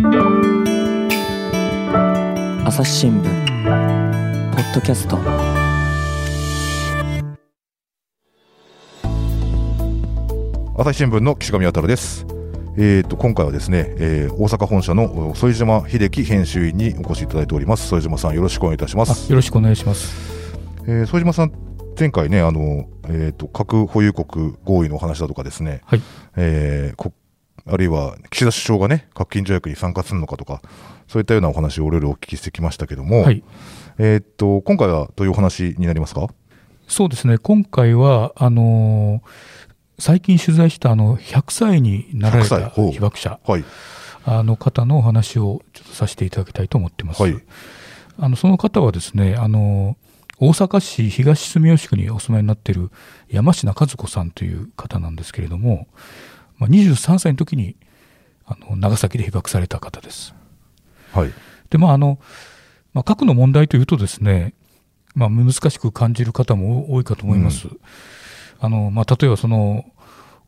[0.00, 0.06] 朝
[2.84, 5.18] 日新聞ポッドキャスト
[10.80, 12.24] 朝日新聞の岸上渉です。
[12.76, 17.88] えー、と今回はですね、えー大阪本社の副島秀樹編集員にお越しいただいております。
[17.88, 19.28] 副島さんよろしくお願いいたしまあす。
[19.28, 20.14] よろしくお願いします。
[20.86, 21.52] えー副島さん
[21.98, 26.02] 前回ねあの、えー、と核保有国合意のお話だとかですね、はい
[26.36, 27.12] えーこ
[27.70, 30.60] あるいは岸田首相がね核禁条約に参加するのかとか
[31.06, 33.42] そういったようなお話をいろいろお聞きしてきましたけども、はい、
[33.98, 36.28] えー、と今回はどういうお話になりますか？
[36.86, 37.38] そうですね。
[37.38, 39.68] 今回はあのー
[40.00, 42.62] 最近取材したあの100歳になられ100歳。
[42.70, 43.64] た被爆者はい。
[44.24, 47.22] あの方のお話をちょっとさせていただきたいと思ってます。
[47.22, 47.42] はい。
[48.16, 49.96] あのその方はですね、あの
[50.38, 52.90] 大阪市東住吉区にお住まいになっている
[53.28, 55.88] 山科和子さんという方なんですけれども、
[56.58, 57.76] まあ、23歳の時に
[58.46, 60.34] あの長崎で被爆された方です。
[61.12, 61.32] はい。
[61.70, 62.18] でまああの
[62.94, 64.54] まあ、核の問題というとですね、
[65.14, 67.68] まあ、難しく感じる方も多いかと思います。
[68.60, 69.84] あのまあ、例えばその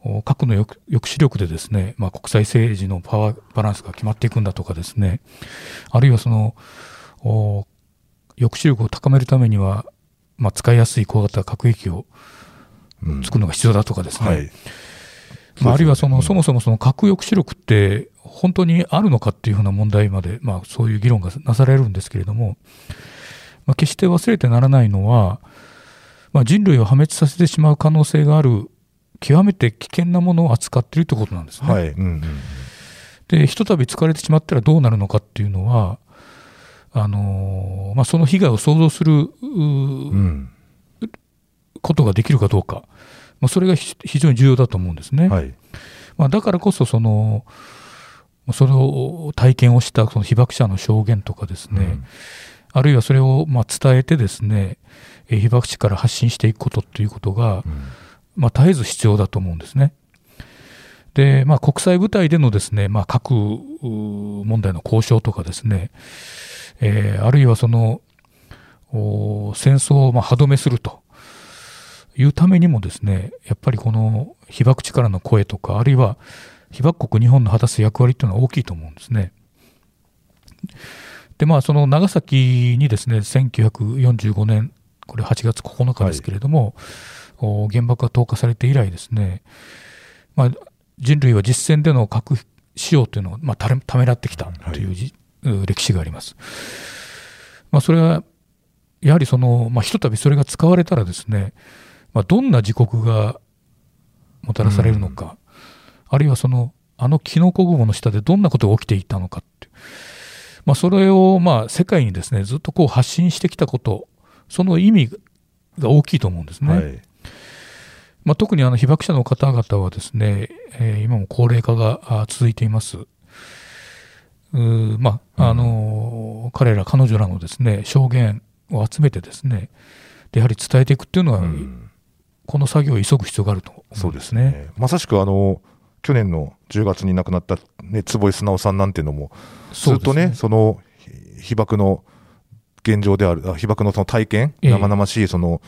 [0.03, 5.21] お核の抑抑止力でですね、まあ、国際政治のパワーバランスが決まっていくんだとかですね
[5.91, 6.57] あるいはその
[7.23, 7.67] お
[8.39, 9.85] 抑止力を高めるためには、
[10.39, 12.07] まあ、使いやすい小型核兵器を
[13.03, 13.25] うん。
[13.25, 14.51] 作るのが必要だとかですね、はい
[15.61, 16.23] まあ、あるいはその、うん。
[16.23, 22.57] そもそもその核抑止力って本当にあるのかっていうふうな問題まで、まあ、そういう議論がなされるんですけれども、
[23.67, 25.41] まあ、決して忘れてならないのは、
[26.33, 28.71] まあ、人類を破滅させてしまう可能性がある
[29.21, 31.69] 極めて危険なものを扱っているということなんですね。
[31.69, 31.89] はい。
[31.91, 32.23] うんうん
[33.29, 36.01] でひとたび使われてしまったらどうなるのかっていうのは
[36.93, 40.51] あのーまあ、その被害を想像するううん。
[41.81, 42.83] ことができるかどうか、
[43.41, 45.29] まあ、それがひ非常に重要だと思うんですね。
[45.29, 45.55] はい。
[46.17, 47.45] まあ、だからこそその
[48.53, 52.05] それを体験をしたその被爆者の証言とかですね、うん。
[52.73, 54.77] あるいはそれをまあ伝えてですね
[55.29, 57.63] えー被爆地から発信していくことということが、うん。
[58.37, 59.93] まあ、絶えず必要だと思うんですね。
[61.15, 65.91] で、まあ、国際舞台でのですね、まあ、核問題の交渉とかですね、
[66.81, 68.01] えーあるいはその
[68.93, 71.01] お戦争をまあ歯止めすると
[72.17, 76.17] いうためにもですねやっぱりこの被爆地からの声とかあるいは
[76.71, 79.33] 被爆国日本の果たす役割というのは大きいと思うんですね。
[81.39, 84.73] でまあその長崎にですね1945年
[85.11, 86.75] これ8月9日ですけれども、
[87.39, 89.43] お原爆が投下されて以来ですね、
[90.37, 90.51] まあ、
[90.99, 92.37] 人類は実戦での核
[92.77, 96.37] 使用というのを、まあ、たれためらってきたというじ、う歴史があります。
[97.73, 98.23] まあ、それは
[99.01, 101.55] やはりその、まあ、ひとたびそれが使われたらですね、
[102.13, 103.41] まあ、どんな自国が
[104.43, 105.37] もたらされるのか、
[106.09, 109.73] あるいはそのあのキノコ雲の下でどんなことが起きていたのかっていう。
[110.67, 114.09] まあ、それをまあ世界にですねずっとこう発信してきたこと
[114.49, 115.11] その意味
[115.79, 116.75] が大きいと思うんですね。
[116.75, 117.03] はい。
[118.25, 122.99] まあ、特にあの被爆者の方々はですね、えー今も高齢化があ続いています。
[122.99, 129.71] うーまああの彼ら彼女らのですね証言を集めてですね
[130.33, 131.90] でやはり伝えていくっていうのは、うん
[132.51, 134.43] この作業を急ぐ必要があると思そううんでですすね。
[134.43, 134.67] ね。
[134.77, 135.63] まさしくあの
[136.03, 139.31] 去年の10月に亡くなった、ね、坪井直さんなんていうのも、
[139.73, 140.81] ずっとね、その
[141.37, 142.03] ひ被爆の
[142.83, 144.71] 現状である、あ被爆のその体験、ええ。
[144.73, 145.63] 生々しい、その、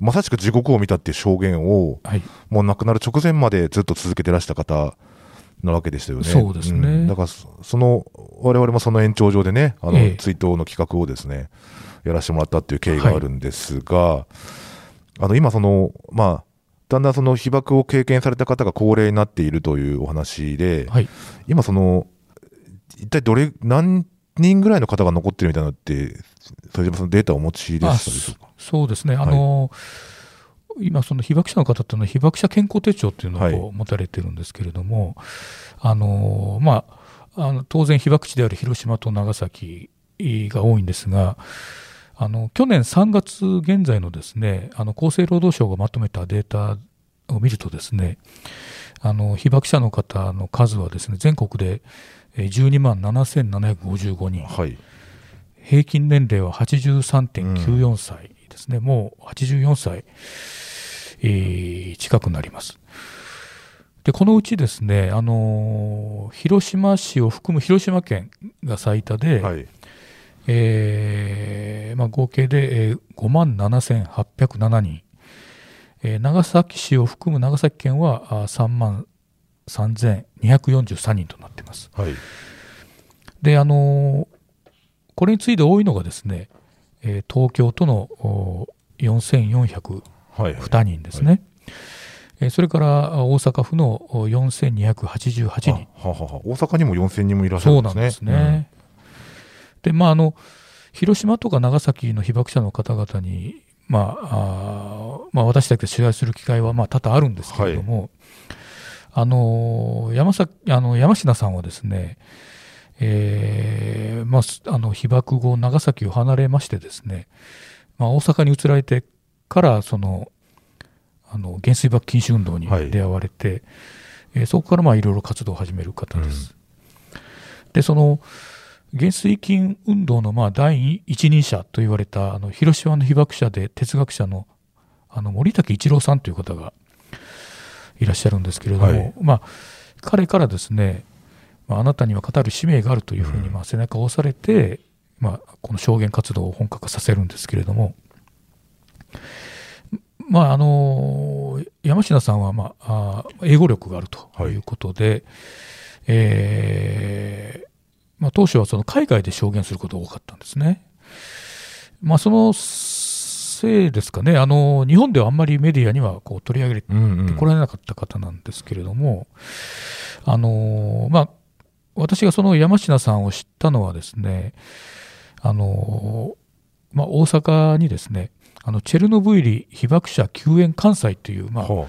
[0.00, 4.96] まさしく地獄を見たっていう証言を、はい、もう亡くなる直前までずっと続けてらした方
[5.62, 6.24] なわけですよね。
[6.24, 7.04] そうですね。
[7.04, 7.06] ん。
[7.06, 8.04] だからそ、その、
[8.40, 10.16] 我々もその延長上でね、あの、ええ。
[10.16, 11.48] 追悼の企画をですね、
[12.02, 14.26] やらせてもらったっていう経緯があるんですが、
[15.18, 16.44] あの、今その、まあ、
[16.88, 21.08] だんだんその被爆を経験された方が高齢になっているというお話で、はい。
[21.48, 22.06] 今その、
[22.96, 26.16] 一体どれ、何人ぐらいの方が残ってるみたいなのって、
[26.72, 28.48] 副島さんデータをお持ちであしたでしょうか？
[28.58, 29.70] そうですね、あの
[30.80, 35.16] 今、その被爆者の方っていうのは、被爆者健康手帳っていうのを持たれてるんですけれども、
[35.78, 36.84] あのま
[37.36, 39.88] あ、あの当然、被爆地である広島と長崎
[40.20, 41.36] が多いんですが、
[42.16, 46.78] あの去年3月現在のですねあの厚生労働省がまとめたデータ
[47.34, 48.18] を見るとですね
[49.00, 51.82] あの被爆者の方の数はですね全国で
[52.36, 54.76] えー12万7755人、はい。
[55.62, 60.04] 平均年齢は83.94歳ですね、もう84歳、
[61.22, 62.78] えー近くなります。
[64.04, 68.30] でこのうちですね、あのー広島市を含む広島県
[68.64, 69.66] が最多で、はい。
[70.46, 75.02] えーまあ、合計で、えー5万7807人、
[76.02, 79.06] えー長崎市を含む長崎県はあ3万
[79.68, 81.90] 3243人となっています。
[81.94, 82.12] はい。
[83.42, 84.28] であの
[85.14, 86.48] これについて多いのがですね、
[87.02, 88.68] えー東京都のお
[88.98, 90.02] 4402
[90.36, 91.42] はいはい人ですね、
[92.40, 97.92] えーそれからあ大阪府のお4288人あははは大阪にも4000人もいらっしゃるそんでね。
[97.92, 98.70] うなんですすね。
[99.84, 100.34] で、まあ、あの、
[100.92, 108.10] 広島とか長崎の被爆者の方々に、まあ、あーまあ、私たちが取材する機会は、まあ、多々あるんですけれども、
[109.12, 112.16] あの、山崎、あの、山科さんはですね、
[113.00, 117.28] えーまあす、あの、被爆後、長崎を離れましてですね、
[117.98, 119.04] まあ、大阪に移られて
[119.48, 120.30] から、その、
[121.30, 123.62] あの、原水爆禁止運動にはい出会われて、
[124.34, 126.54] えーそこから、まあ、いろいろ活動を始める方です。
[127.72, 128.20] で、その、
[128.96, 134.46] 原水禁運動のまあ第一人者と言われたあの広島の被爆者で哲学者の
[135.10, 136.72] あの森竹一郎さんという方が
[138.00, 139.14] いらっしゃるんですけれども、はい。
[139.20, 139.42] まあ、
[140.00, 141.04] 彼からですね、
[141.68, 144.80] まあ、あなたには語る使命があるというふうにまあ背中を押されて、
[145.18, 147.94] まあ、この証言活動を本格化させるんですけれども、
[150.28, 155.24] まあ、あの山科さんは、まあ、あ英語力があるということで、
[156.06, 157.73] えー
[158.24, 160.82] まあ、当初はその海外で証言することが多かったんですね。
[162.00, 167.26] まあ、そのせいですかね、あの日本ではあんまりメディアにはこう取り上げうんうんうん。
[167.26, 169.26] てこられなかった方なんですけれども、
[170.24, 171.28] あのまあ、
[171.94, 174.54] 私がその山科さんを知ったのはですね、
[175.42, 176.38] あの
[176.94, 178.30] まあ、大阪にですね、
[178.62, 181.88] あのチェルノブイリ被爆者救援関西という、まあ、は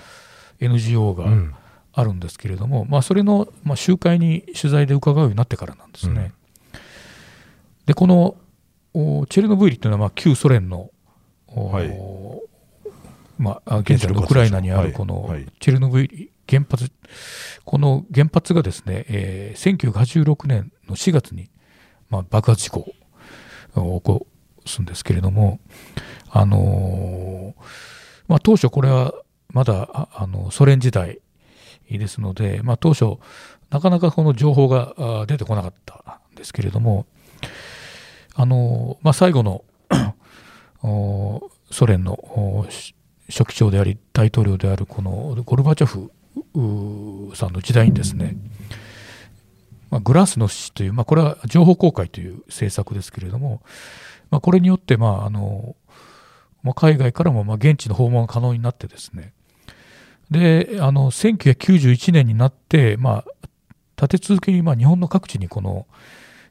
[0.60, 1.56] NGO があうん
[1.98, 6.34] あるんですけれども、まあ、それの、まあ、集会に取材で伺うようになってからなんですね。
[7.86, 8.36] でこの
[8.94, 10.90] おチェルノブイリというのは、まあ、旧ソ連の、
[11.48, 11.92] おはい。
[13.38, 14.88] まあ、あ現在のウクライナにあはい。
[14.88, 15.46] るこのはい。
[15.60, 16.92] チェルノブイリ原発、
[17.64, 21.50] この原発がですね、えー1986年の4月に、
[22.10, 22.94] まあ、爆発事故
[23.76, 24.28] を起こ
[24.66, 25.60] すんですけれども、
[26.30, 27.64] あのー
[28.28, 29.14] まあ、当初これは
[29.50, 31.20] まだああのソ連時代
[31.88, 33.18] ですので、まあ、当初
[33.70, 37.06] なかなかこの情報が出てこなかったんですけれども、
[38.36, 39.64] あのまあ、最後の
[41.72, 42.68] ソ連の
[43.30, 46.12] 書記長であり大統領であるこのゴルバチョフ
[47.36, 48.36] さんの時代にですね、
[49.90, 53.62] まあ、グラスノスという、まあ、これは情報公開という政策ですけれども、
[54.30, 55.76] まあ、これによって、まああの
[56.62, 59.34] まあ、海外からもまあ現地の訪問が可能になってですね
[60.32, 63.48] であの1991年になって、まあ、
[64.02, 65.86] 立て続けにまあ日本の各地にこの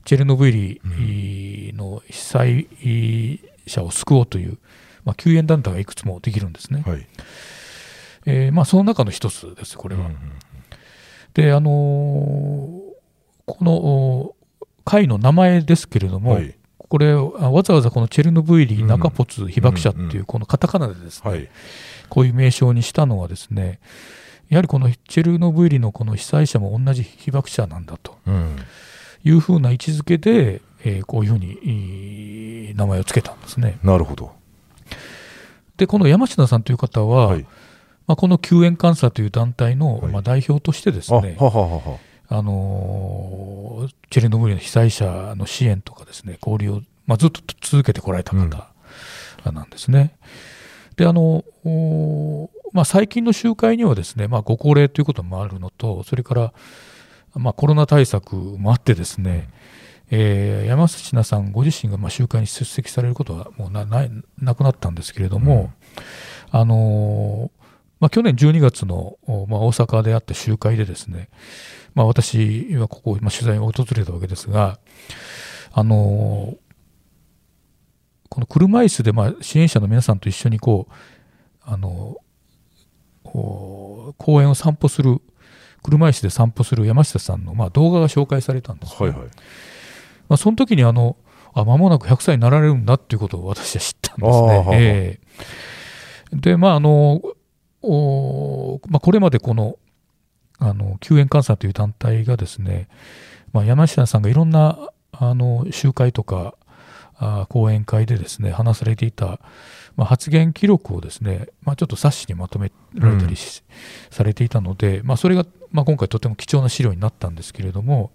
[0.05, 2.69] チェルノブイリの被災
[3.67, 4.59] 者を救おうという、
[5.05, 6.83] まあ、救援団体がいくつもできるんですね。
[6.87, 7.07] はい
[8.27, 10.03] えーまあ、その中の一つです、これは。
[10.03, 10.19] うんうん
[11.35, 12.95] で、あのー
[13.47, 14.37] このお
[14.87, 16.57] 会の名前ですけれども、はい
[16.89, 18.87] これあわざわざこのチェルノブイリうん。
[18.87, 21.49] 中ポツ被爆者っていうこのカタカナでですね、はい。
[22.09, 23.81] こういう名称にしたのはですね
[24.49, 28.57] やはりこのチェルノブイリのこの被災者も同じ被爆者なんだとうん。
[29.25, 33.79] いうふうな位置づけで、えーこういうふうにえー名前を付けたんですね。
[33.83, 34.33] なるほど。
[35.77, 37.47] でこの山科さんという方は、はい。
[38.07, 40.13] まあ、この救援監査という団体の、はい。
[40.13, 41.99] まあ、代表としてですあね、はははは
[42.29, 48.47] あのーチェルノブイリの被災者の支援とかですね交流を、まあ、ずっと続けてこられた方
[49.53, 50.17] なんですね。
[50.97, 51.45] であの
[52.73, 56.53] まあ、最近の集会にはですね、まあ、ご高齢ということもあるのとそれから、
[57.35, 59.51] まあ、コロナ対策もあってですね、
[60.11, 65.73] えー山科さんご自身がまあ集会に出席されることはもうなないなくなったんですけれども、
[66.51, 67.65] あのー
[68.01, 71.29] まあ、去年12月の、おまあ、大阪であった集会でですね、
[71.95, 74.79] まあ、私はここ、まあ、取材を訪れたわけですが、
[75.73, 76.65] あのー
[78.35, 80.93] この車椅子で、まあ、支援者の皆さんと一緒にこう、
[81.63, 82.17] あの
[83.23, 85.21] 公園を散歩する
[85.85, 89.29] 車椅子で散歩する山下さんの、まあ、動画が紹介されたんですね、はいはい。
[90.29, 91.17] まあ、その時にあの
[91.53, 94.67] あ間もなく100歳になられるんだっていうことを私は知ったんですね。
[94.73, 95.21] え
[96.33, 96.37] え。
[96.37, 97.23] でまああの
[97.83, 99.77] おまあ、これまでこの
[100.65, 102.89] あの救援監査という団体がですね、
[103.53, 104.79] まあ、山下さんがいろんな
[105.13, 106.55] あの集会とか
[107.17, 109.39] あ講演会でですね話されていた、
[109.97, 113.63] まあ、発言記録をですね、まあ、ちょっと冊子にまとめられたりし、
[114.11, 118.11] されていたので、まあ、それが、まあ、今回とても貴重な資料になったんですけれども、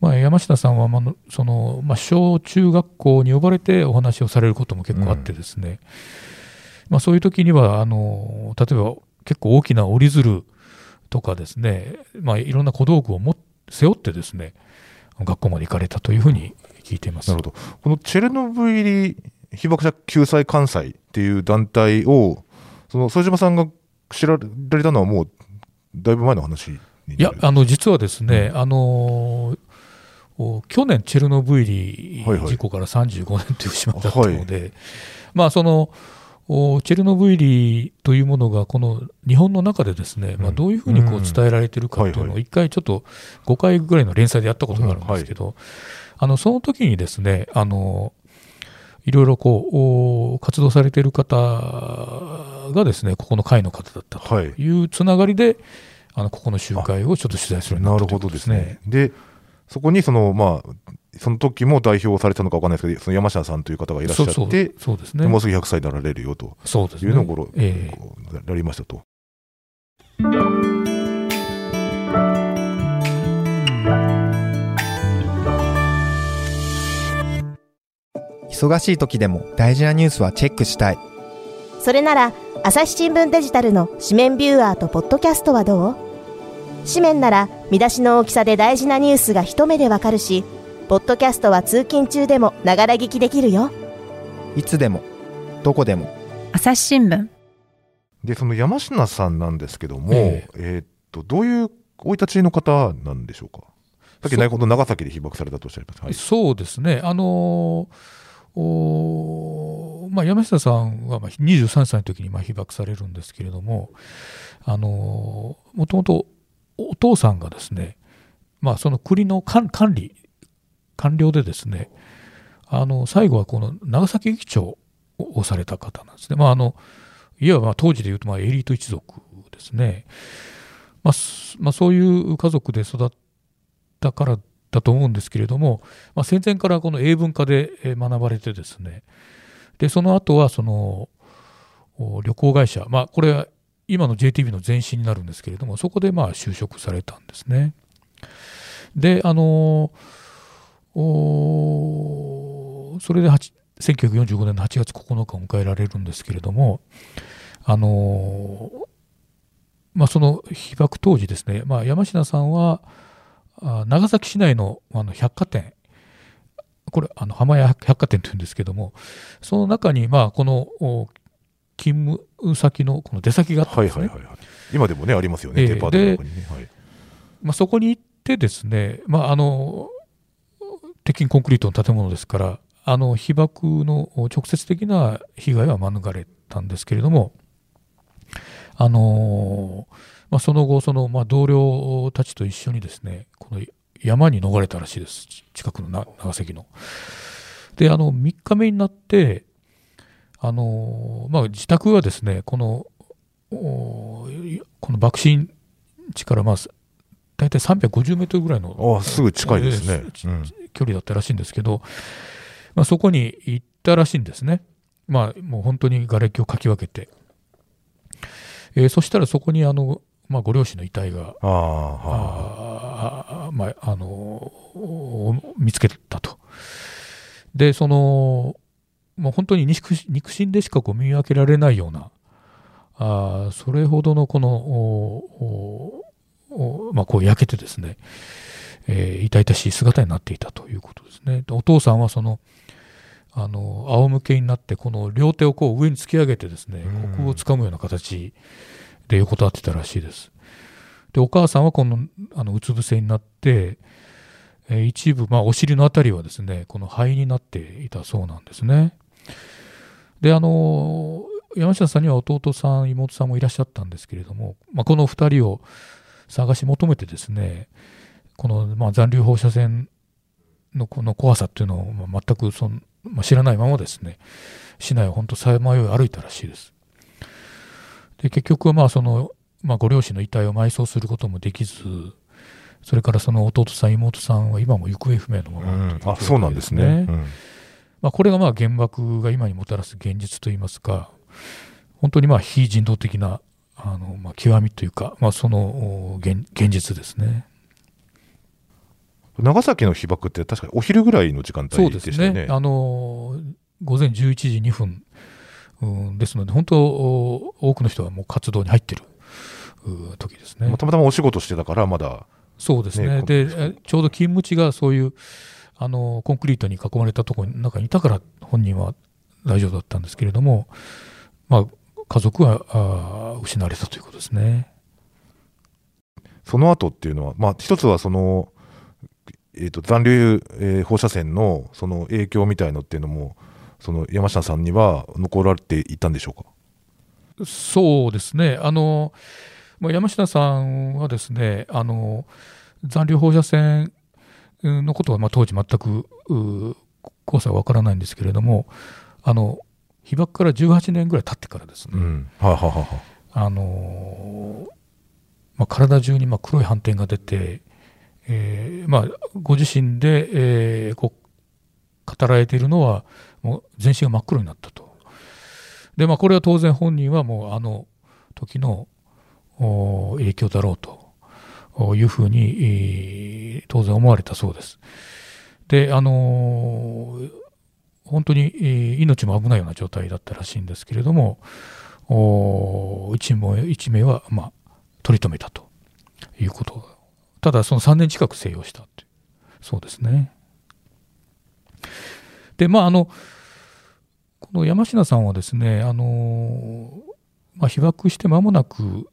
[0.00, 5.80] まあ、山下さんは、まあ、その、まあ、小中学校に呼ばれてお話をされることも結構あってですね、
[6.88, 8.94] まあ、そういう時にはあの例えば
[9.24, 10.44] 結構大きな折り鶴
[11.12, 13.36] とかですね、まあ、いろんな小道具をも
[13.68, 14.54] 背負ってですね
[15.20, 16.54] 学校まで行かれたというふうに
[16.84, 17.30] 聞いています。
[17.30, 17.54] なるほど。
[17.82, 19.16] このチェルノブイリ
[19.52, 22.44] 被爆者救済関西っていう団体を、
[22.88, 23.68] その副島さんが
[24.10, 25.30] 知られたのはもう
[25.94, 26.78] だいぶ前の話に
[27.18, 29.56] いや、あの実はですね、うん、あの
[30.68, 34.72] 去年、チェルノブイリ事故から35年という節目だったので、はいはい、
[35.34, 35.90] まあ、その
[36.82, 43.04] チェルノブイリというものがこの日本の中でですね、まあ、どういうふうにこう伝えられているかというのを一回ちょっと
[43.46, 45.54] 5回ぐらいの連載でやったことがあるんですけど、
[46.18, 48.12] あのその時にですねあの
[49.04, 54.82] いろいろこう活動されている方がですねここの会の方だったとい。
[54.82, 55.56] うつながりで、
[56.14, 58.78] あのここの集会をちょっと取材するようになったということですね。
[58.86, 59.12] で
[59.72, 69.02] そこにその、まあ、その時も代表されたのか分かんないですけど、その山下さんという方がいらっしゃって、そうですね、もうすぐ100歳になられるよというのをご、えー、やりましたと。
[78.50, 80.98] 忙しい時でも大事なニュースはチェックしたい。
[81.80, 86.11] それなら、朝日新聞デジタルの紙面ビューアーとポッドキャストはどう？
[86.86, 90.44] 紙面なら見出しの大きさで大事なニュースが一目でわかるし、
[90.88, 93.70] ポッドキャストは通勤中でもながら聞きできるよ。
[94.56, 95.02] いつでも、
[95.62, 96.14] どこでも。
[96.52, 97.28] 朝日新聞。
[98.24, 103.66] で、その山科さんなんですけども、えー、えー、っと、どういう生い立ちの方なんでしょうか？
[104.22, 107.00] さっき長崎で被爆されたとおっしゃいます、はい、そうですね。
[107.02, 113.90] あのー、おまあ、山下さんはまあ23歳の時にまあ被爆されるんですけれども、
[114.64, 116.26] あのー、もともと
[116.76, 117.96] お父さんがですね、
[118.60, 120.14] まあ、その国の管理、
[120.96, 121.90] 官僚でですね、
[122.66, 124.78] あの最後はこの長崎駅長
[125.18, 126.36] をされた方なんですね。
[126.36, 126.74] まあ、あの
[127.40, 130.06] いわば当時でいうとまエリート一族ですね。
[131.02, 131.14] まあ、
[131.58, 133.08] まあ、そういう家族で育っ
[134.00, 134.38] たから
[134.70, 135.82] だと思うんですけれども、
[136.14, 139.02] まあ、戦前からこの英文化で学ばれてですね、
[139.78, 141.08] でその後はその
[142.24, 143.46] 旅行会社、まあ、これは
[143.88, 147.74] 今の JTB の前身になるんですけれども、そこでまあ就職されたんですね。
[148.96, 149.90] で、あの
[150.94, 151.00] そ
[153.14, 156.80] れで1945年の8月9日を迎えられるんですけれども、
[157.64, 158.70] あの
[159.94, 162.82] まあ、その被爆当時ですね、まあ、山科さんは
[163.86, 165.74] 長崎市内のあの百貨店
[166.90, 168.92] これあの浜屋百貨店というんですけども
[169.40, 170.68] その中にまあこの
[171.76, 174.06] 勤務先のこの出先があったんですね。
[174.06, 174.38] はいはいはい
[174.72, 176.46] 今でもね、ありますよね、えー、デパートの中にね。
[176.50, 176.68] はい、
[177.42, 179.90] まあ、そこに行ってですね、まあ、あの、
[181.04, 187.32] 鉄筋コンクリートの建物ですから、あの被爆の直接的な被害は免れたんですけれども、
[188.74, 189.86] あの
[190.30, 193.60] まあ、その後、そのまあ同僚たちと一緒にですね、この
[194.00, 195.88] 山に逃れたらしいです、近くの
[196.18, 196.66] 長崎の。
[197.76, 199.44] で、あの3日目になって、
[200.44, 202.84] あのまあ、自宅はですねこの
[203.48, 204.26] こ
[204.90, 205.48] の爆心
[206.14, 206.56] 地からまあ
[207.36, 211.80] 大体350メートルぐらいのあすぐ近いですね、うん、距離だったらしいんですけど、
[212.74, 214.64] まあ、そこに行ったらしいんですね、
[215.06, 217.08] まあ、もう本当に瓦礫をかき分けて、
[218.74, 224.50] えー、そしたらそこにあの、まあ、ご両親の遺体がああ、まあ、あの
[225.56, 226.36] 見つけたと。
[227.54, 228.56] でその
[229.22, 232.10] もう本当に肉親でしかこう見分けられないような
[232.96, 235.22] あそれほどのこの
[236.92, 237.96] まあ、こう焼けてですね、
[238.86, 241.44] えー、痛々しい姿になっていたということですね。
[241.50, 242.40] お父さんはその
[243.32, 246.84] あの仰向けになってこの両手をこう上に突き上げてですね
[247.16, 248.34] ここを掴むような形
[249.08, 250.30] で横たわってたらしいです。
[251.14, 252.00] でお母さんはこの
[252.34, 253.78] あのうつ伏せになって、
[254.68, 258.94] えー、一部、まあ、お尻の辺りはですねこの肺になっていたそうなんですね。
[260.20, 261.24] であの
[261.56, 265.60] 山下さんには弟さん妹さんもいらっしゃったんですけれども、まあ、この2人を
[266.28, 267.68] 探し求めてですね
[268.36, 269.88] この、まあ、残留放射線
[270.74, 274.18] のこの怖さっていうのを全くその、まあ、知らないままですね
[274.78, 276.72] 市内を本当さまよい歩いたらしいです。
[278.22, 281.74] で結局はまあその、まあ、ご両親の遺体を埋葬することもできず
[282.82, 287.06] それからその弟さん妹さんは今も行方不明のまま、うん、あそうなんですね。
[287.08, 287.26] うん
[288.02, 291.10] まあ、これがまあ原爆が今にもたらす現実といいますか、
[292.00, 293.40] 本当にまあ非人道的な
[293.76, 297.46] あのまあ極みというか、まあ、その現現実ですね。
[299.38, 302.46] 長崎の被爆って確かにお昼ぐらいの時間帯でしたよね。
[302.46, 303.40] ねあの
[303.82, 305.02] 午前11時2分、
[305.80, 309.02] うん、ですので、本当、多くの人はもう活動に入ってる
[310.18, 310.66] 時ですね。
[310.76, 312.26] たまたまお仕事してたから、まだ
[312.58, 315.12] そうですねねでえちょうど勤務地がそういう
[315.76, 318.94] あのコンクリートに囲まれたところの中にいたから本人は
[319.44, 320.68] 大丈夫だったんですけれども、
[321.48, 321.66] まあ、
[322.08, 324.70] 家族は失われたということですね。
[326.44, 328.52] その後っていうのは、まあ、一つはその、
[329.54, 333.36] えー、と残留、えー放射線のその影響みたいのっていうのも、
[333.80, 337.44] その山下さんには残られていたんでしょうか？
[337.44, 338.58] そうですね。
[338.60, 339.12] あの、
[339.80, 342.24] まあ山下さんはですね、あの、
[342.84, 343.92] 残留放射線
[344.62, 346.76] のことは、まあ、当時全く、う
[347.24, 348.66] 怖さはわからないんですけれども、
[349.22, 349.58] あの、
[350.02, 352.86] 被爆から18年ぐらい経ってからですね、うん、はいは。
[353.34, 354.68] あの
[355.56, 357.62] まあ、体中にまあ黒い斑点が出て、
[358.28, 360.28] えーまあ、ご自身で、
[360.88, 361.22] えーこう
[362.04, 363.04] 語られているのは
[363.42, 364.96] もう全身が真っ黒になったと。
[365.96, 367.86] で、まあ、これは当然本人はもうあの
[368.34, 368.88] 時の
[369.58, 370.90] お影響だろうと。
[370.90, 371.01] お
[371.94, 374.78] いうふうに、当然思われたそうです。
[375.68, 377.18] であの
[378.04, 381.38] 本当に、命も危ないような状態だったらしいんですけれども
[383.14, 384.52] 一名一名は、まあ、
[385.02, 385.68] 取り留めたと
[386.38, 386.90] いうこと。
[387.40, 389.04] ただその3年近く静養したって
[389.60, 390.32] そうですね。
[392.56, 393.08] でまああの
[394.38, 397.02] この山科さんはですねあの、
[397.56, 399.08] まあ、被爆して間もなく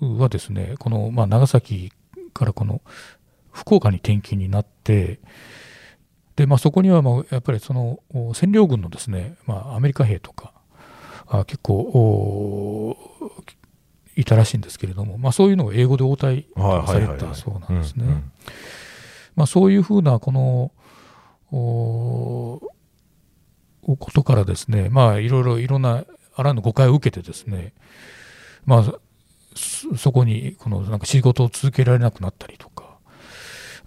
[0.00, 1.92] はですねこの、まあ、長崎
[2.32, 2.80] からこの
[3.52, 5.20] 福岡に転勤になって
[6.36, 10.52] で、まあ、そこにはもうやっぱりそのお占領軍のですね、まあ、アメリカ兵とか
[11.26, 12.96] あ結構お
[14.16, 18.22] いたらしいんですけれども、まあ、そういうのを英語で応対されたそうなんですね。
[19.46, 20.70] そういうふうなこの
[23.98, 27.72] ことからですね、まあ、いろいろいろんなあらぬ誤解を受けてですね、
[28.66, 28.94] まあ、
[29.54, 32.98] そこにこのなんか仕事を続けられなくなったりとか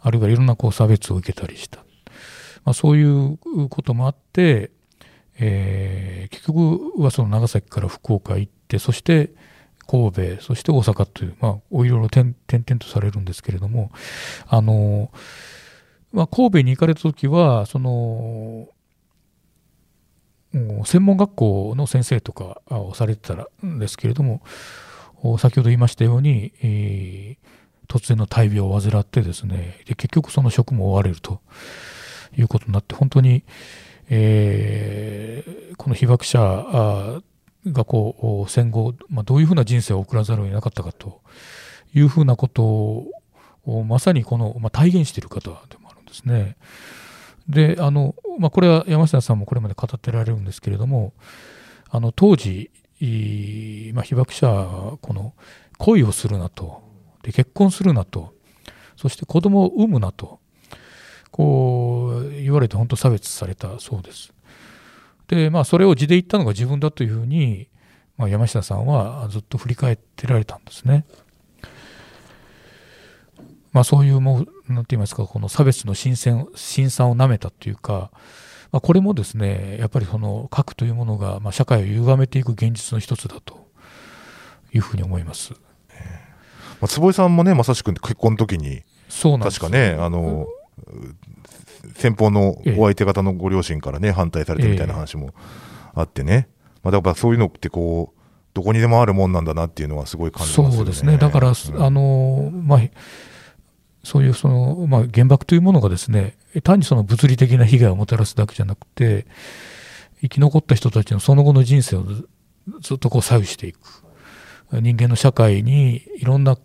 [0.02, 1.80] あるいはいろんなこう差別を受けたりした、
[2.64, 3.38] まあ、そういう
[3.70, 4.72] こともあって、
[5.38, 9.32] えー結局はその長崎から福岡行ってそして
[9.88, 13.92] 神戸そして大阪という、まあ、おいろいろ転々とされるんですけれども
[14.48, 15.12] あの、
[16.12, 18.68] まあ、神戸に行かれた時はその
[20.86, 24.42] 専門学校の先生とかをされてたんですけれども
[25.38, 27.56] 先ほど言いましたように、えー
[27.88, 31.40] 突然の大病を患ってですねで結局その職も追われると
[32.36, 33.44] いうことになって本当に、
[34.10, 37.22] えーこの被爆者
[37.68, 41.22] がこう戦後、まあ、どういうふうな人生を送らざるを得なかったかと
[41.94, 46.58] いうふうなことをまさにこの、まあ、体現している方でもあるんですね。
[47.48, 51.14] であの、まあ、これは山下さんもこれまで語ってられるんですけれども
[51.90, 52.72] あの当時、
[53.94, 55.34] まあ、被爆者はこの
[55.78, 56.82] 恋をするなと
[57.24, 58.34] で結婚するなと
[58.96, 60.40] そして子供を産むなと
[61.32, 64.34] こう言われて本当差別されたそうです。
[65.28, 67.68] でまあそれを地で言ったのが自分だというふうに、
[68.16, 71.06] まあ、山下さんはずっと振り返ってられたんですね。
[73.74, 78.12] まあそういうもうなんて言いますかこの差別の新鮮新酸をなめたというか、
[78.76, 83.70] まあ、これもですねやっぱりその核というものが、まあ、社会を歪めていく現実の一つだと
[84.74, 85.54] いうふうに思います。
[85.54, 85.58] ま
[86.82, 90.48] あ、坪井さんもね、まさしく結婚の時に、そうなんです確かね、あの、
[91.96, 95.34] 先方のお相手方のご両親からね、反対されたみたいな話も
[95.94, 96.50] あってね、
[96.84, 98.20] まあ、だからそういうのってこう、
[98.54, 100.76] どこにでもあるもんなんだなっていうのはすごい感じますよね。
[100.76, 101.82] そうですね、だから、うん。
[101.82, 102.80] あのまあ、
[104.06, 109.26] そういうその、まあ、原爆というものがですね、単にその物理的な被害をもたらすだけじゃなくて、
[110.22, 112.30] 生き残った人たちのその後の人生をず
[112.82, 113.80] ずっとこう左右していく、
[114.72, 116.58] 人間の社会にいろんな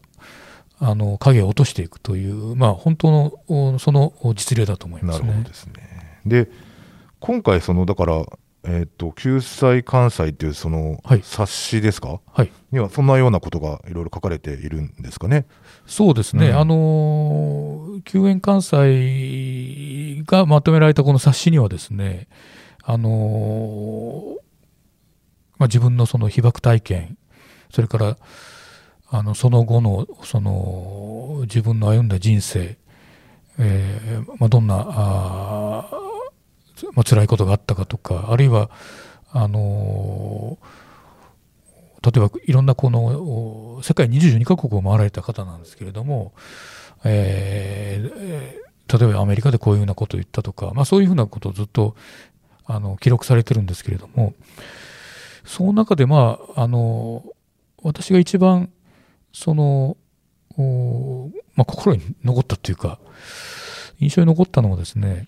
[0.78, 5.28] あの影を落としていくという、まあ、本当のおその実例だと思いまなすね。
[5.28, 6.20] るほどですね。
[6.24, 6.50] で、
[7.20, 8.24] 今回、そのだから、
[8.64, 15.46] えっ、と、救済関西っていうそのはい冊子ですか、はいにはそんなようなことがいろいろ書かれているんですかね？
[15.90, 16.56] そうですね、うん。
[16.56, 22.28] あのー救援関西がまとめられたこの冊子にはですね、
[22.82, 24.34] あのー
[25.58, 27.18] まあ、自分のその被爆体験、
[27.70, 28.16] それから
[29.10, 32.78] あのその後のその自分の歩んだ人生、
[33.58, 38.70] えーまあ、どんなあー、まあ辛いことがあったかとか、あるいは
[39.32, 40.79] あのー
[42.02, 46.32] 例えばいろんなこの世界22カ国を回られた方なんですけれども、
[47.04, 51.94] ええ例えばアメリカでこういうふうなことを言ったとか、まあ、そういうふうなことをずっと
[52.66, 54.34] あの記録されてるんですけれども
[55.44, 57.24] その中でまああの
[57.82, 58.70] 私が一番
[59.32, 59.96] その
[60.56, 62.98] まあ、心に残ったというか
[63.98, 65.26] 印象に残ったのはですね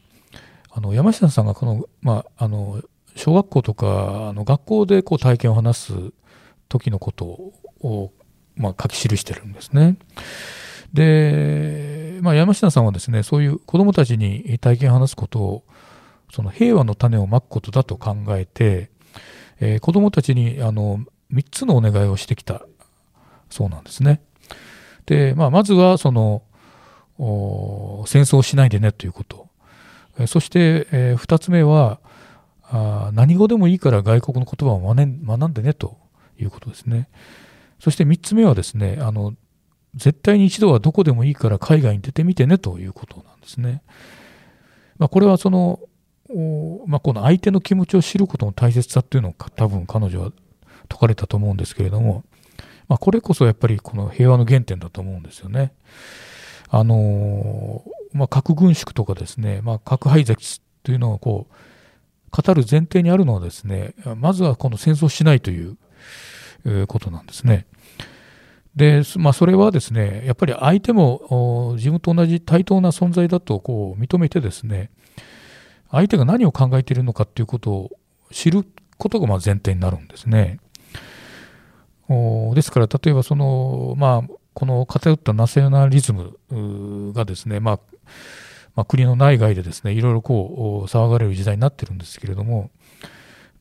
[0.70, 2.82] あの山下さんがこの、まあ、あの
[3.16, 5.92] 小学校とかあの学校でこう体験を話す
[6.72, 7.24] 時のこと
[7.80, 8.12] を、
[8.56, 9.98] まあ、書き記してるんですね。
[10.92, 15.64] で、まあ、山下さんはですねそういう子どもたちに体験を話すことを
[16.30, 18.90] その平和の種をまくことだと考えて、
[19.60, 22.62] えー、子どもたちにあの3つのお願いをしてきた
[23.50, 24.22] そうなんですね。
[25.04, 26.42] で、まあ、まずはその
[28.06, 29.48] 戦争をしないでねということ、
[30.26, 32.00] そして、えー、2つ目は
[32.64, 35.98] あ何語でもいいから外国の言葉を学んでねと
[36.38, 37.08] いうことですね。
[37.78, 39.34] そして3つ目はですねあの
[39.94, 43.82] 絶対に一度はどこでもいいから海外に出てみてねということなんですね。
[44.98, 45.80] まあ、これはその、
[46.86, 50.32] まあ、この相手の気持ちを知ることの大切さっていうのを多分彼女は
[50.88, 52.24] 説かれたと思うんですけれども、
[52.88, 55.74] まあ、これこそやっぱりこの平和の原点だと思うんですよね。
[56.68, 65.76] あのまあ、核軍縮とかですね、まあ、核廃絶というのをこう語る前提にあるのはですねまずはこの戦争しないという
[66.66, 67.66] いうことなんですね。
[68.74, 74.90] で、まあ、それはですね、やっぱり相手も自分と同じ対等な存在だとこう認めてですね、
[75.90, 77.90] 相手が何を考えているのかということを
[78.30, 80.58] 知ることがま前提になるんですね。
[82.54, 87.80] ですから、例えばその、まあ、この偏ったナショナリズムがですね、まあ、
[88.74, 92.70] まあ、国の内外でですね、いろいろこう騒がれる時代になってるんですけれども、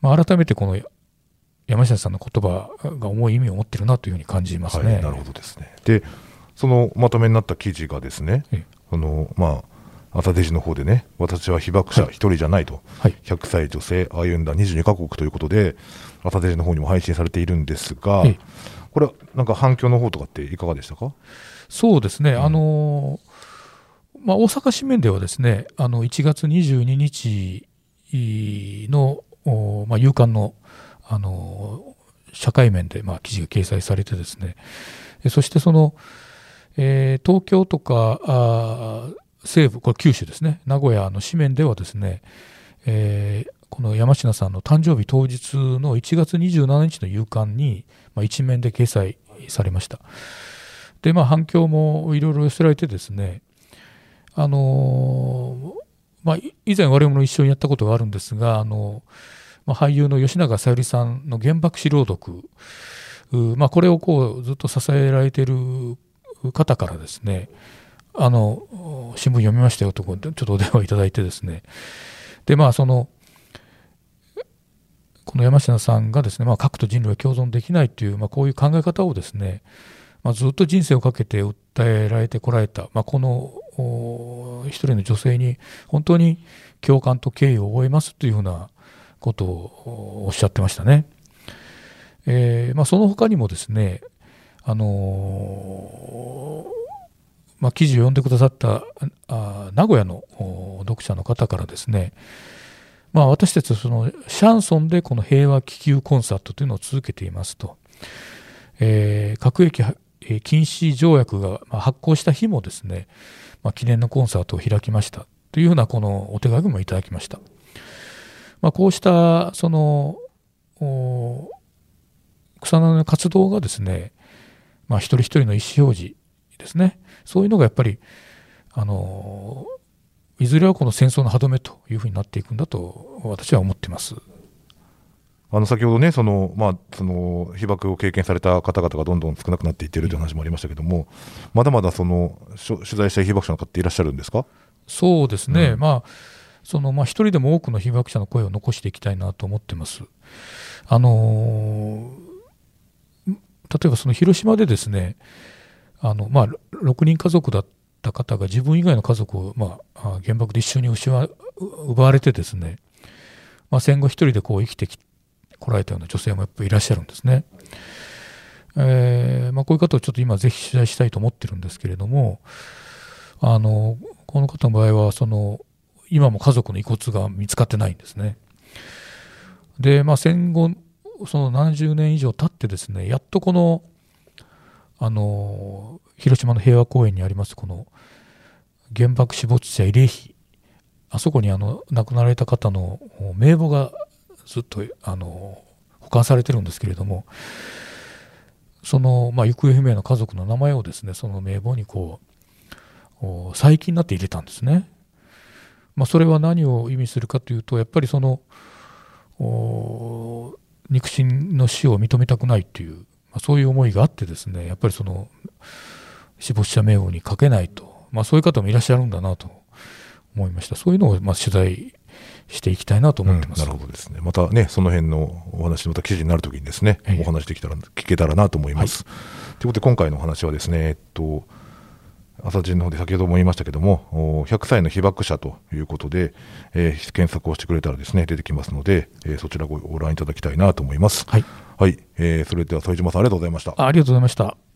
[0.02, 0.78] まあ、改めてこの
[1.72, 4.94] 山下さんの言葉が重い意味を持ってるなというふうに感じますね。
[4.96, 5.74] はい、なるほどですね。
[5.86, 6.04] で、
[6.56, 8.44] そのまとめになった記事がですね、
[8.90, 9.64] そのま
[10.12, 15.78] あ朝デジの方でね、私は被爆者一人じゃないと、はい、100歳女性歩んだ22カ国ということで、
[16.24, 18.24] 朝デジの方にも配信されているんですが、
[18.92, 21.14] これはなんか反響の方とかっていかがでしたか？
[21.70, 23.20] そうですね、うん、あの
[24.24, 27.66] まあ、大阪紙面ではですね、あの1月22日
[28.90, 29.24] の、
[29.88, 30.54] まあ、夕刊の
[31.12, 31.98] あの
[32.32, 34.56] 社会面でまあ記事が掲載されてですね。
[35.30, 35.94] そしてその、
[36.78, 39.10] えー、東京とかあ
[39.44, 40.62] 西部これ九州ですね。
[40.66, 42.22] 名古屋の紙面ではですね、
[42.86, 47.84] えー、この山科さんの誕生日当日の1月27日の夕刊に、
[48.16, 49.18] まあ、一面で掲載
[49.50, 50.00] されました。
[51.02, 53.42] でまあ反響もいろいろ寄せられてですね
[54.34, 55.80] あのー、
[56.24, 62.44] まあ、以前我々も一緒にやったことがあるんですがあのーまあ、俳優の吉永小百合さんの原爆史朗読、
[63.58, 65.98] まあ、これをこうずっと支えられている
[66.54, 67.50] 方からですね
[68.14, 71.64] あの新聞読みましたよとちょっとお電話いただいてですね。
[72.46, 73.08] でまあその
[75.24, 79.62] この山下さんがですね、まあ、核と人類は共存できないという、まあ、こういう考え方をですね、
[80.24, 83.54] まあ、ずっと人生をかけて訴えられてこられた、まあ、この
[84.68, 86.44] 一人の女性に本当に
[86.82, 88.70] 共感と敬意を覚えますというふうな
[89.22, 91.06] ことをおっしゃってましたね。
[92.26, 94.02] えーまあ、その他にもですね、
[94.64, 96.66] あの、
[97.60, 98.84] まあ、記事を読んでくださった
[99.28, 100.24] あ名古屋の
[100.80, 102.12] 読者の方からですね、
[103.14, 107.78] まあ、私たちはそのシャンソンでこの平和気球コンサートというのを続けていますと、
[108.80, 109.84] えー、核兵器
[110.44, 113.08] 禁止条約が発効した日もですね、
[113.64, 117.40] まあ、記念のコンサートを開きましたというようなこのお手紙もいただきました。
[118.62, 120.18] まあ、こうしたその
[122.62, 124.14] 草のの活動がですね、
[124.88, 126.16] まあ、一人一人の意思表示
[126.58, 127.00] ですね。
[127.26, 128.00] そういうのがやっぱり
[128.74, 129.66] あの
[130.40, 134.16] いずれはこの戦争の歯止めというふうになっていくんだと私は思っています。
[135.54, 141.08] あの先ほどね、そのまあ、その被爆を経験された方々がどんどん少なくなっていっているという話もありましたけれども、
[141.54, 144.46] まだまだその取材した被爆者の方っていらっしゃるんですか？
[144.88, 146.10] そうですね、うん、まあ
[146.64, 150.04] そのまあ一人でも多くの被爆者の声を残していきたいなと思ってます。
[150.88, 152.12] あの
[153.28, 153.36] 例
[153.86, 155.16] えばその広島でですね
[156.00, 156.48] あの、まあ、
[156.84, 157.66] 6人家族だっ
[158.02, 162.78] た方が自分以外の家族を、まあ、原爆で一緒に奪われてですね、
[163.70, 164.98] まあ、戦後一人でこう生きてき
[165.60, 167.46] こられたような女性もやっぱりいらっしゃるんですね。
[168.78, 172.40] えーまあ、こういう方をちょっと今ぜひ取材したいと思ってるんですけれども
[173.42, 175.60] あのこの方の場合はその
[176.12, 178.38] 今も家族の遺骨が見つかってないんですね。
[179.80, 180.70] で、まあ、戦後
[181.26, 183.82] その70年以上経ってですねやっとこの
[185.00, 187.88] あの広島の平和公園にありますこの
[188.96, 190.36] 原爆死没者慰霊碑
[191.10, 193.00] あそこにあの亡くなられた方の
[193.36, 193.92] 名簿が
[194.46, 195.64] ずっとあの
[196.00, 197.26] 保管されてるんですけれども
[198.84, 202.20] その、まあ、行方不明の家族の名前をですねその名簿にこ
[203.22, 204.90] う最近になって入れたんですね。
[206.02, 208.42] まあ、それは何を意味するかというとやっぱりその
[210.90, 215.28] 肉親の死を認めたくないという、まあ、そういう思いがあってですねやっぱりその
[216.40, 219.52] 死没者名簿に書けないと、まあ、そういう方もいらっしゃるんだなと
[220.36, 220.76] 思いました。
[220.76, 221.94] そういうのをまあ取材
[222.48, 224.22] していきたいなと思ってます、うん、なるほどですね。
[224.24, 231.44] またねその辺のお話また記事になるときにですね、お話できたら聞けたらなと思います、はい、ということで今回のお話はですねえっと
[232.44, 236.34] 朝人の方で先ほども言いましたけども、100歳の被爆者ということで、
[236.74, 241.26] えー、検索をしてくれたらですね出てきますので、えー、そちらごご覧いただきたいなと思います。
[241.28, 241.46] はい、
[241.78, 243.86] はい、えー、それでは副島さんありがとうございましたあ。
[243.86, 244.71] ありがとうございました。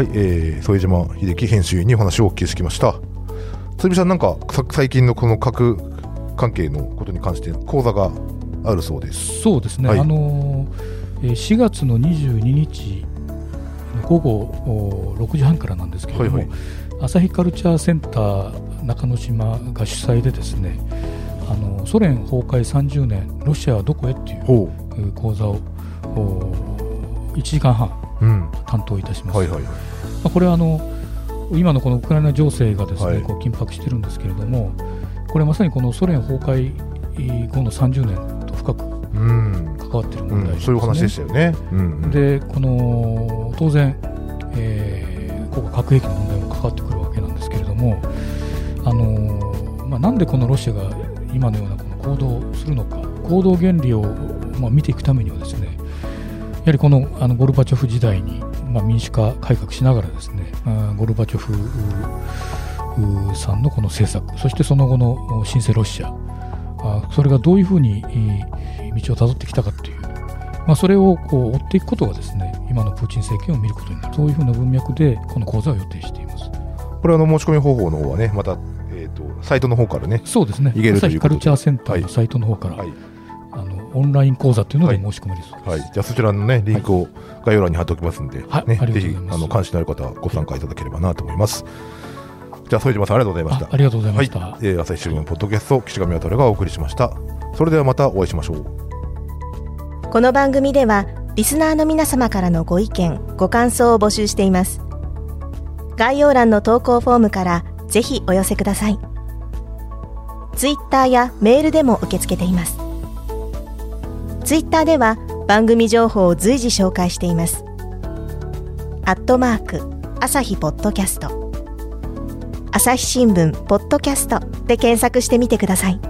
[0.00, 2.94] はい、えー、副島秀樹編集員にお話をお聞きしてきました。
[3.76, 4.38] 鶴見さんなんか
[4.70, 5.76] 最近のこの核
[6.38, 8.10] 関係のことに関して講座が
[8.64, 9.42] あるそうです。
[9.42, 9.90] そうですね。
[9.90, 10.66] はい、あの
[11.20, 13.04] 4月の22日
[14.04, 16.58] 午後6時半からなんですけれども、はいはい、
[17.02, 20.78] 朝日カルチャーセンター中之島が主催でですね、
[21.46, 25.60] あのソ連崩壊30年ロシアはどこへっていう講座を
[27.34, 28.09] 1時間半
[28.66, 29.38] 担当いたします。
[29.38, 29.44] うん。
[29.44, 29.72] はいはいはい。
[29.72, 29.78] ま
[30.24, 30.80] あ、これはあの
[31.52, 34.72] 今のこのウクライナ情勢がですね、はい、こう緊迫してるんですけれども、
[35.28, 36.90] これまさにこのソ連崩壊
[37.48, 38.78] 後の30年と深く
[39.78, 40.50] 関わっている問題、ね。
[40.52, 41.54] うん、そういう話でしたよね。
[41.72, 43.96] うんうん、でこの当然、
[44.56, 48.00] えー、ここ核兵器の問題も関わってくるわけなんですけれども、
[48.84, 50.90] あのまあ、なんでこのロシアが
[51.34, 52.96] 今のようなこの行動をするのか、
[53.28, 54.02] 行動原理を、
[54.60, 55.76] まあ、見ていくためにはですね、
[56.60, 60.52] やはりこのあのゴルバチョフ時代にまあ、民主化改革しながらですね
[60.96, 61.54] ゴルバチョフ
[63.36, 66.12] さんのこの政策そしてその後の新生ロシア
[67.12, 68.02] それがどういうふうに
[69.04, 74.14] 道をたどってきたかという、まあ、それをこう追っていくことがですね今のプーチン政権を見ることになる。
[74.14, 76.50] そういうふうな文脈でこの講座を予定しています。
[77.02, 78.56] これあの申し込み方法の方はねまた、
[78.92, 80.72] えーと、サイトの方からねそうですね。
[80.94, 83.19] 朝日カルチャーセンターのサイトの方から、はいはい
[83.94, 87.08] オンライン講座というので申し込めるそうです、はい、はい、じゃあそちらのねリンクを
[87.44, 91.64] 概要欄に貼っておきますんで、はい、ね、ぜひあの関心のある方はご参加いただければなと思います。
[92.68, 93.74] じゃあ副島さんありがとうございました。
[93.74, 97.12] ありがとうございました、はい、えー、朝日新聞ポッドキャスト岸上渡がお送りしました。
[97.56, 100.08] それではまたお会いしましょう。
[100.08, 104.80] この番組ではリスナーの皆様からのご意見ご感想を募集しています。
[105.96, 108.98] 概要欄の投稿フォームからぜひお寄せください。
[110.56, 112.89] ツイッターやメールでも受け付けています
[114.50, 117.64] ツイッターでは番組情報を随時紹介しています。
[119.04, 119.80] アットマーク
[120.18, 121.52] 朝日ポッドキャスト
[122.72, 126.09] 朝日新聞ポッドキャストで検索してみてください。